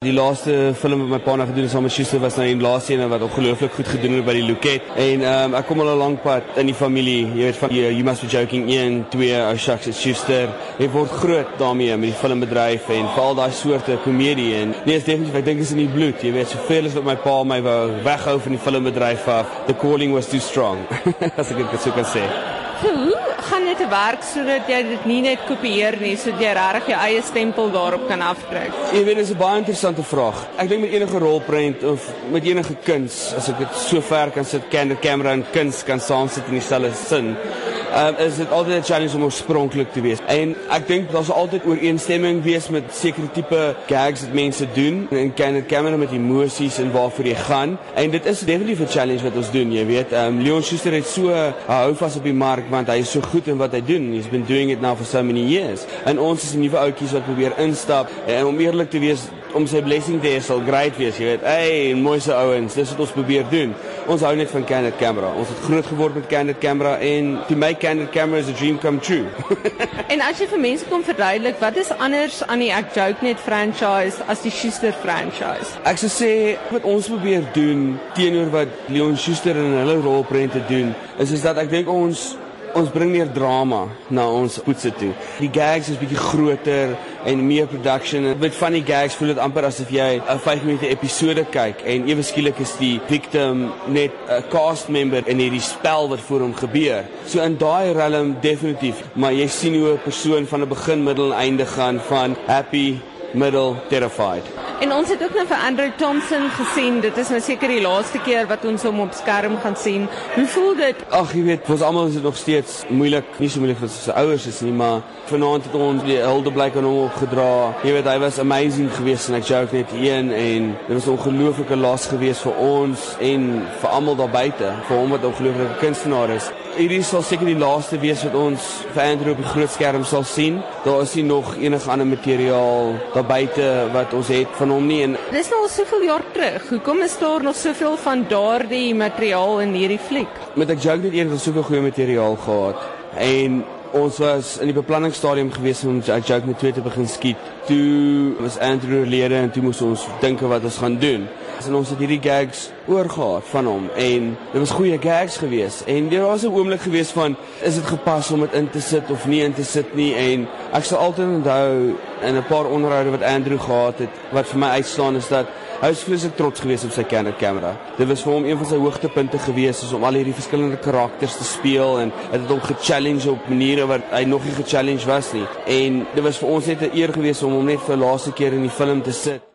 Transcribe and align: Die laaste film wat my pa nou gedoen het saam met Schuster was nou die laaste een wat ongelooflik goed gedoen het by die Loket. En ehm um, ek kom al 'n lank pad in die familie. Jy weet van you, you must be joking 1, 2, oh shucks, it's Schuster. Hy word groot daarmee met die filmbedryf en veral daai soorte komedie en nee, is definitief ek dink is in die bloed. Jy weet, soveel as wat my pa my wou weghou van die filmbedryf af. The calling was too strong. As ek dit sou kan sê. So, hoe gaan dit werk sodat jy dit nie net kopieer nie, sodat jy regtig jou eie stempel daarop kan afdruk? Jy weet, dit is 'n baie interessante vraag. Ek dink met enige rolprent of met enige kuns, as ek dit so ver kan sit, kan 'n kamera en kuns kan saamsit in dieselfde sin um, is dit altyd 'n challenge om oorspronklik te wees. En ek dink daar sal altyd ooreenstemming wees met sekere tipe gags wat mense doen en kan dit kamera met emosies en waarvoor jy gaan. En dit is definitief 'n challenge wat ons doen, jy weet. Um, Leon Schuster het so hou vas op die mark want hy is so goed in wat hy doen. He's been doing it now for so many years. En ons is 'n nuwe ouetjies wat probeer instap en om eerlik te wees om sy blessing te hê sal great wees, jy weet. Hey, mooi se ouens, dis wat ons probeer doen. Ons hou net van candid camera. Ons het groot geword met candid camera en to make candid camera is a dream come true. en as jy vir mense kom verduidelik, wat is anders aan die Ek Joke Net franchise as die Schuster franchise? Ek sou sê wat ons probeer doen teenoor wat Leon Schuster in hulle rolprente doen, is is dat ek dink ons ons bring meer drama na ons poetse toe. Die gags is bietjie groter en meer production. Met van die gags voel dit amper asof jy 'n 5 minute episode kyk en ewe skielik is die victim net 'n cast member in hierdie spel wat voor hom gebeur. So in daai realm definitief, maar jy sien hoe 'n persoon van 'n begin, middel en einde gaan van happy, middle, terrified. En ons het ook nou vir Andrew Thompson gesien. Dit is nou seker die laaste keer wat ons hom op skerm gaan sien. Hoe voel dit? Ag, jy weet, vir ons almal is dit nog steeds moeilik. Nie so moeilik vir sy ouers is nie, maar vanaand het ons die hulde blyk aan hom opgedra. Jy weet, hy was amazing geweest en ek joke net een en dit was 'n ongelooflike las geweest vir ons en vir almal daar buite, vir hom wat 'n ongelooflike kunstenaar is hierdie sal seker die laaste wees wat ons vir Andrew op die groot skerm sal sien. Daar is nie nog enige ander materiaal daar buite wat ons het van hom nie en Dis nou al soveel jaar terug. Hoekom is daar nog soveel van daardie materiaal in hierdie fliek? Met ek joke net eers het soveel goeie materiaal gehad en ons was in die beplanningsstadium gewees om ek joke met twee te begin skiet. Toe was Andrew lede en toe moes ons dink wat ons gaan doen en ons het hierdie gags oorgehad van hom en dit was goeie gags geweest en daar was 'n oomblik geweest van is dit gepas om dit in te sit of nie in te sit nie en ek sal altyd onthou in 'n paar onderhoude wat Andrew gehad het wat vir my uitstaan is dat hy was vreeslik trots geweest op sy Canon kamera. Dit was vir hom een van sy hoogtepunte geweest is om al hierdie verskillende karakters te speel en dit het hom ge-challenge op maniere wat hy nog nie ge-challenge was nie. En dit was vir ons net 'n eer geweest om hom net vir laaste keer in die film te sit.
Die 0.00 0.14
laaste 0.16 0.52
film 0.80 1.02
wat 1.02 1.10
my 1.10 1.18
pa 1.20 1.32
nou 1.36 1.44
gedoen 1.50 1.66
het 1.66 1.72
saam 1.74 1.82
met 1.84 1.92
Schuster 1.92 2.22
was 2.22 2.38
nou 2.38 2.46
die 2.48 2.56
laaste 2.56 2.94
een 2.94 3.10
wat 3.12 3.20
ongelooflik 3.26 3.74
goed 3.76 3.88
gedoen 3.92 4.14
het 4.16 4.24
by 4.24 4.32
die 4.38 4.44
Loket. 4.46 4.86
En 4.96 5.24
ehm 5.26 5.50
um, 5.50 5.56
ek 5.58 5.66
kom 5.68 5.82
al 5.84 5.90
'n 5.92 5.98
lank 6.00 6.22
pad 6.22 6.56
in 6.62 6.70
die 6.70 6.74
familie. 6.74 7.26
Jy 7.26 7.42
weet 7.50 7.58
van 7.60 7.74
you, 7.76 7.90
you 7.92 8.04
must 8.04 8.24
be 8.24 8.28
joking 8.32 8.70
1, 8.70 9.04
2, 9.10 9.34
oh 9.42 9.58
shucks, 9.58 9.90
it's 9.90 10.00
Schuster. 10.00 10.48
Hy 10.78 10.88
word 10.88 11.10
groot 11.10 11.52
daarmee 11.58 11.96
met 11.96 12.14
die 12.14 12.20
filmbedryf 12.22 12.88
en 12.88 13.12
veral 13.12 13.34
daai 13.34 13.52
soorte 13.52 13.98
komedie 14.04 14.54
en 14.62 14.72
nee, 14.86 14.96
is 14.96 15.04
definitief 15.04 15.34
ek 15.34 15.44
dink 15.44 15.60
is 15.60 15.74
in 15.76 15.84
die 15.84 15.92
bloed. 15.92 16.24
Jy 16.24 16.32
weet, 16.32 16.48
soveel 16.48 16.88
as 16.88 16.96
wat 16.96 17.04
my 17.04 17.16
pa 17.16 17.36
my 17.44 17.60
wou 17.60 17.90
weghou 18.02 18.38
van 18.40 18.56
die 18.56 18.62
filmbedryf 18.64 19.28
af. 19.28 19.52
The 19.66 19.76
calling 19.76 20.16
was 20.16 20.32
too 20.32 20.40
strong. 20.40 20.80
As 21.36 21.52
ek 21.52 21.60
dit 21.60 21.80
sou 21.80 21.92
kan 21.92 22.08
sê. 22.08 22.24
So, 22.80 22.88
hoe 22.96 23.16
gaan 23.44 23.64
dit 23.68 23.80
werk 23.88 24.22
sodat 24.24 24.68
jy 24.72 24.78
dit 24.88 25.02
nie 25.04 25.18
net 25.20 25.42
kopieer 25.44 25.98
nie, 26.00 26.14
sodat 26.16 26.40
jy 26.40 26.52
regtig 26.56 26.86
jou 26.94 27.00
eie 27.04 27.20
stempel 27.28 27.68
daarop 27.74 28.06
kan 28.08 28.22
afdruk? 28.24 28.72
Jy 28.94 29.02
weet, 29.04 29.18
dit 29.20 29.26
is 29.26 29.32
'n 29.34 29.36
baie 29.42 29.58
interessante 29.58 30.02
vraag. 30.02 30.38
Ek 30.56 30.68
dink 30.68 30.80
met 30.80 30.92
enige 30.96 31.18
rolprent 31.18 31.84
of 31.84 32.00
met 32.30 32.44
enige 32.44 32.74
kuns, 32.84 33.34
as 33.36 33.48
ek 33.48 33.58
dit 33.58 33.74
so 33.74 34.00
ver 34.00 34.30
kan 34.30 34.44
sit, 34.44 34.62
kan 34.70 34.88
'n 34.88 34.98
kamera 34.98 35.32
en 35.32 35.44
kuns 35.52 35.84
kan 35.84 36.00
saamsit 36.00 36.48
in 36.48 36.54
dieselfde 36.54 36.94
sin 36.94 37.36
um, 37.94 38.14
is 38.26 38.36
dit 38.36 38.50
altyd 38.50 38.78
'n 38.78 38.84
challenge 38.84 39.16
om 39.16 39.22
oorspronklik 39.22 39.92
te 39.92 40.00
wees. 40.00 40.18
En 40.26 40.56
ek 40.68 40.86
dink 40.86 41.12
daar 41.12 41.24
sal 41.24 41.34
altyd 41.34 41.64
ooreenstemming 41.64 42.42
wees 42.42 42.68
met 42.68 42.84
sekere 42.92 43.30
tipe 43.32 43.74
gags 43.86 44.20
wat 44.20 44.32
mense 44.32 44.66
doen 44.74 45.06
en 45.10 45.34
kan 45.34 45.52
dit 45.52 45.66
kamera 45.66 45.96
met 45.96 46.12
emosies 46.12 46.78
en 46.78 46.92
waarvoor 46.92 47.24
jy 47.24 47.34
gaan. 47.34 47.78
En 47.94 48.10
dit 48.10 48.26
is 48.26 48.40
definitief 48.40 48.80
'n 48.80 48.86
challenge 48.86 49.22
wat 49.22 49.36
ons 49.36 49.50
doen, 49.50 49.72
jy 49.72 49.86
weet. 49.86 50.12
Um, 50.12 50.42
Leon 50.42 50.62
Schuster 50.62 50.92
het 50.92 51.06
so 51.06 51.52
hou 51.66 51.94
vas 51.94 52.16
op 52.16 52.24
die 52.24 52.32
mark 52.32 52.70
want 52.70 52.88
hy 52.88 52.98
is 52.98 53.10
so 53.10 53.20
goed 53.20 53.46
in 53.46 53.56
wat 53.56 53.72
hy 53.72 53.82
doen. 53.84 54.12
He's 54.12 54.28
been 54.28 54.44
doing 54.46 54.70
it 54.70 54.80
now 54.80 54.96
for 54.96 55.06
so 55.06 55.22
many 55.22 55.44
years. 55.46 55.80
En 56.04 56.20
ons 56.20 56.42
is 56.42 56.54
'n 56.54 56.60
nuwe 56.60 56.76
ouetjies 56.76 57.12
wat 57.12 57.24
probeer 57.24 57.52
instap 57.58 58.10
en 58.26 58.46
om 58.46 58.58
eerlik 58.58 58.90
te 58.90 58.98
wees 58.98 59.20
om 59.56 59.66
sy 59.70 59.80
blessing 59.84 60.20
te 60.22 60.30
hê 60.34 60.40
sal 60.44 60.62
great 60.66 60.96
wees, 61.00 61.18
jy 61.18 61.28
weet. 61.32 61.44
Hey, 61.46 61.94
mooi 61.98 62.18
se 62.22 62.34
ouens, 62.34 62.76
dis 62.76 62.92
wat 62.94 63.02
ons 63.06 63.14
probeer 63.14 63.46
doen. 63.50 63.74
Ons 64.10 64.24
hou 64.26 64.32
net 64.38 64.50
van 64.52 64.66
candid 64.68 64.96
camera. 65.00 65.32
Ons 65.38 65.50
het 65.52 65.62
groot 65.66 65.86
geword 65.90 66.18
met 66.18 66.28
candid 66.30 66.60
camera 66.62 66.96
en 67.04 67.32
to 67.48 67.58
make 67.58 67.80
candid 67.82 68.10
camera 68.14 68.42
is 68.42 68.50
a 68.50 68.56
dream 68.56 68.78
come 68.82 69.00
true. 69.00 69.26
en 70.12 70.24
as 70.26 70.42
jy 70.42 70.50
vir 70.50 70.62
mense 70.62 70.88
kom 70.90 71.04
verduidelik, 71.06 71.58
wat 71.62 71.80
is 71.80 71.92
anders 71.98 72.42
aan 72.46 72.64
die 72.64 72.70
Ek 72.74 72.92
Joke 72.96 73.26
Net 73.26 73.40
franchise 73.42 74.22
as 74.30 74.44
die 74.44 74.54
Schuster 74.54 74.94
franchise? 75.02 75.74
Ek 75.88 75.98
sou 76.00 76.10
sê 76.12 76.32
wat 76.70 76.86
ons 76.88 77.10
probeer 77.10 77.46
doen 77.56 77.98
teenoor 78.18 78.52
wat 78.54 78.92
Leon 78.92 79.18
Schuster 79.18 79.58
in 79.58 79.74
hulle 79.80 79.98
rolprente 80.04 80.62
doen, 80.70 80.94
is 81.18 81.34
is 81.34 81.44
dat 81.46 81.58
ek 81.62 81.70
dink 81.72 81.90
ons 81.90 82.30
ons 82.78 82.90
bring 82.92 83.10
meer 83.12 83.28
drama 83.34 83.86
na 84.10 84.26
ons 84.30 84.58
poetse 84.64 84.92
toe. 84.98 85.10
Die 85.40 85.50
gags 85.52 85.90
is 85.92 85.98
bietjie 86.00 86.18
groter 86.20 86.94
en 87.28 87.42
meer 87.46 87.68
production. 87.70 88.28
Met 88.40 88.56
van 88.58 88.76
die 88.76 88.84
gags 88.86 89.16
voel 89.18 89.34
dit 89.34 89.42
amper 89.42 89.66
asof 89.68 89.90
jy 89.90 90.20
'n 90.20 90.38
5 90.38 90.64
minute 90.64 90.88
episode 90.88 91.44
kyk 91.50 91.82
en 91.84 92.08
ewe 92.08 92.22
skielik 92.22 92.58
is 92.60 92.76
die 92.78 93.00
victim 93.06 93.72
net 93.86 94.12
'n 94.28 94.42
cast 94.50 94.88
member 94.88 95.22
in 95.26 95.38
hierdie 95.38 95.60
spel 95.60 96.08
wat 96.08 96.20
voor 96.20 96.40
hom 96.40 96.54
gebeur. 96.54 97.04
So 97.26 97.40
in 97.42 97.56
daai 97.56 97.92
realm 97.92 98.36
definitief, 98.40 99.02
maar 99.14 99.32
jy 99.32 99.48
sien 99.48 99.74
hoe 99.74 99.92
'n 99.94 100.02
persoon 100.04 100.46
van 100.46 100.62
'n 100.62 100.68
begin, 100.68 101.04
middel 101.04 101.32
en 101.32 101.38
einde 101.38 101.66
gaan 101.66 102.00
van 102.00 102.36
happy, 102.46 102.98
middle, 103.32 103.74
terrified. 103.88 104.69
En 104.80 104.92
ons 104.92 105.08
het 105.12 105.22
ook 105.22 105.34
nou 105.36 105.42
vir 105.44 105.58
Andrew 105.60 105.90
Thompson 106.00 106.46
gesien. 106.56 107.02
Dit 107.04 107.16
is 107.20 107.28
nou 107.28 107.40
seker 107.44 107.68
die 107.68 107.82
laaste 107.84 108.16
keer 108.24 108.46
wat 108.48 108.62
ons 108.64 108.86
hom 108.88 109.02
op 109.04 109.12
skerm 109.12 109.58
gaan 109.60 109.74
sien. 109.76 110.06
Hoe 110.32 110.46
voel 110.54 110.70
dit? 110.78 111.02
Ag, 111.12 111.34
jy 111.36 111.42
weet, 111.50 111.66
vir 111.66 111.74
ons 111.74 111.84
almal 111.84 112.08
is 112.08 112.16
dit 112.16 112.24
nog 112.24 112.38
steeds 112.40 112.78
moeilik. 112.88 113.28
Nie 113.42 113.50
so 113.52 113.60
moeilik 113.60 113.76
vir 113.82 113.90
sy 113.92 114.14
ouers 114.22 114.46
is 114.48 114.62
nie, 114.64 114.72
maar 114.72 115.02
vanaand 115.28 115.68
het 115.68 115.76
ons 115.76 116.06
die 116.08 116.16
hulde 116.22 116.52
blyk 116.56 116.80
aan 116.80 116.88
hom 116.88 117.02
opgedra. 117.10 117.50
Jy 117.84 117.92
weet, 117.98 118.08
hy 118.08 118.16
was 118.24 118.40
amazing 118.40 118.88
geweest 118.96 119.28
en 119.28 119.36
ek 119.42 119.50
joke 119.52 119.76
net 119.76 119.92
een 120.00 120.32
en 120.32 120.72
dit 120.86 120.96
was 120.96 121.10
'n 121.10 121.16
ongelooflike 121.18 121.76
las 121.76 122.08
geweest 122.08 122.48
vir 122.48 122.56
ons 122.56 123.04
en 123.20 123.46
vir 123.82 123.90
almal 123.90 124.16
daar 124.16 124.32
buite, 124.32 124.72
vir 124.88 124.96
hom 124.96 125.10
wat 125.10 125.20
'n 125.20 125.32
ongelooflike 125.34 125.76
kunstenaar 125.84 126.30
is 126.30 126.48
hierdie 126.76 127.02
sal 127.06 127.22
seker 127.26 127.48
die 127.48 127.58
laaste 127.58 127.98
wees 128.02 128.22
wat 128.26 128.34
ons 128.38 128.66
vir 128.94 129.02
Andrew 129.02 129.32
op 129.34 129.40
die 129.42 129.48
groot 129.48 129.72
skerm 129.72 130.04
sal 130.08 130.24
sien. 130.28 130.60
Daar 130.84 131.02
is 131.04 131.14
nie 131.18 131.24
nog 131.26 131.52
enige 131.58 131.90
ander 131.90 132.08
materiaal 132.08 132.94
daar 133.14 133.26
buite 133.26 133.66
wat 133.94 134.14
ons 134.16 134.30
het 134.32 134.54
van 134.58 134.74
hom 134.74 134.86
nie 134.86 135.00
en 135.06 135.16
Dis 135.32 135.50
nou 135.52 135.62
al 135.64 135.72
soveel 135.72 136.06
jaar 136.08 136.24
terug. 136.34 136.68
Hoekom 136.70 137.02
is 137.06 137.18
daar 137.20 137.44
nog 137.46 137.58
soveel 137.58 137.96
van 138.04 138.24
daardie 138.30 138.94
materiaal 138.94 139.60
in 139.66 139.74
hierdie 139.78 140.00
fliek? 140.00 140.40
Met 140.54 140.72
ek 140.76 140.82
joke 140.84 141.04
net 141.06 141.18
eers 141.18 141.34
het 141.34 141.44
soveel 141.44 141.66
goeie 141.68 141.84
materiaal 141.88 142.38
gehad 142.46 142.88
en 143.18 143.62
ons 143.98 144.18
was 144.22 144.54
in 144.62 144.70
die 144.70 144.76
beplanningsstadium 144.76 145.50
gewees 145.50 145.82
om 145.88 145.98
ek 146.06 146.28
joke 146.30 146.46
met 146.46 146.60
twee 146.62 146.74
te 146.76 146.84
begin 146.84 147.08
skiet. 147.10 147.50
Toe 147.66 148.36
was 148.38 148.60
Andrew 148.62 149.02
lede 149.08 149.40
en 149.40 149.50
toe 149.50 149.64
moes 149.66 149.82
ons 149.82 150.06
dink 150.22 150.42
wat 150.46 150.66
ons 150.66 150.82
gaan 150.82 151.00
doen 151.02 151.26
en 151.66 151.74
ons 151.74 151.88
het 151.88 151.98
hierdie 151.98 152.20
gags 152.22 152.70
oorgehad 152.86 153.44
van 153.50 153.66
hom 153.66 153.88
en 153.94 154.36
dit 154.52 154.60
was 154.60 154.70
goeie 154.70 154.98
gags 154.98 155.36
geweest 155.36 155.84
en 155.90 156.08
daar 156.08 156.28
was 156.28 156.42
'n 156.42 156.54
oomblik 156.54 156.80
geweest 156.80 157.12
van 157.12 157.36
is 157.62 157.74
dit 157.74 157.84
gepas 157.84 158.30
om 158.30 158.40
dit 158.40 158.52
in 158.52 158.70
te 158.70 158.80
sit 158.80 159.10
of 159.10 159.26
nie 159.26 159.42
in 159.42 159.54
te 159.54 159.64
sit 159.64 159.94
nie 159.94 160.14
en 160.14 160.48
ek 160.72 160.84
sal 160.84 160.98
altyd 160.98 161.28
onthou 161.28 161.94
in 162.22 162.36
'n 162.36 162.46
paar 162.48 162.66
onderhoude 162.66 163.10
wat 163.10 163.22
Andrew 163.22 163.60
gehad 163.60 163.98
het 163.98 164.10
wat 164.32 164.46
vir 164.46 164.58
my 164.58 164.66
uitstaan 164.66 165.16
is 165.16 165.28
dat 165.28 165.46
hy 165.80 165.88
was 165.88 166.02
vreeslik 166.04 166.36
trots 166.36 166.60
geweest 166.60 166.84
op 166.84 166.92
sy 166.92 167.04
Canon 167.08 167.36
kamera. 167.40 167.72
Dit 167.96 168.08
was 168.08 168.22
vir 168.22 168.32
hom 168.32 168.44
een 168.44 168.58
van 168.60 168.66
sy 168.66 168.76
hoogtepunte 168.76 169.38
geweest 169.38 169.82
is 169.82 169.92
om 169.96 170.04
al 170.04 170.18
hierdie 170.20 170.36
verskillende 170.36 170.76
karakters 170.76 171.36
te 171.36 171.44
speel 171.44 171.98
en 172.00 172.12
dit 172.30 172.40
het 172.40 172.50
hom 172.52 172.60
ge-challenge 172.60 173.30
op 173.30 173.48
maniere 173.48 173.86
wat 173.86 174.00
hy 174.10 174.24
nog 174.24 174.44
nie 174.44 174.56
ge-challenge 174.60 175.06
was 175.06 175.32
nie. 175.32 175.46
En 175.66 176.06
dit 176.14 176.24
was 176.24 176.38
vir 176.38 176.48
ons 176.48 176.66
net 176.66 176.80
'n 176.82 176.96
eer 176.96 177.12
geweest 177.12 177.42
om 177.42 177.52
hom 177.52 177.64
net 177.64 177.80
vir 177.80 177.96
laaste 177.96 178.32
keer 178.32 178.52
in 178.52 178.62
die 178.62 178.76
film 178.76 179.02
te 179.02 179.12
sit. 179.12 179.49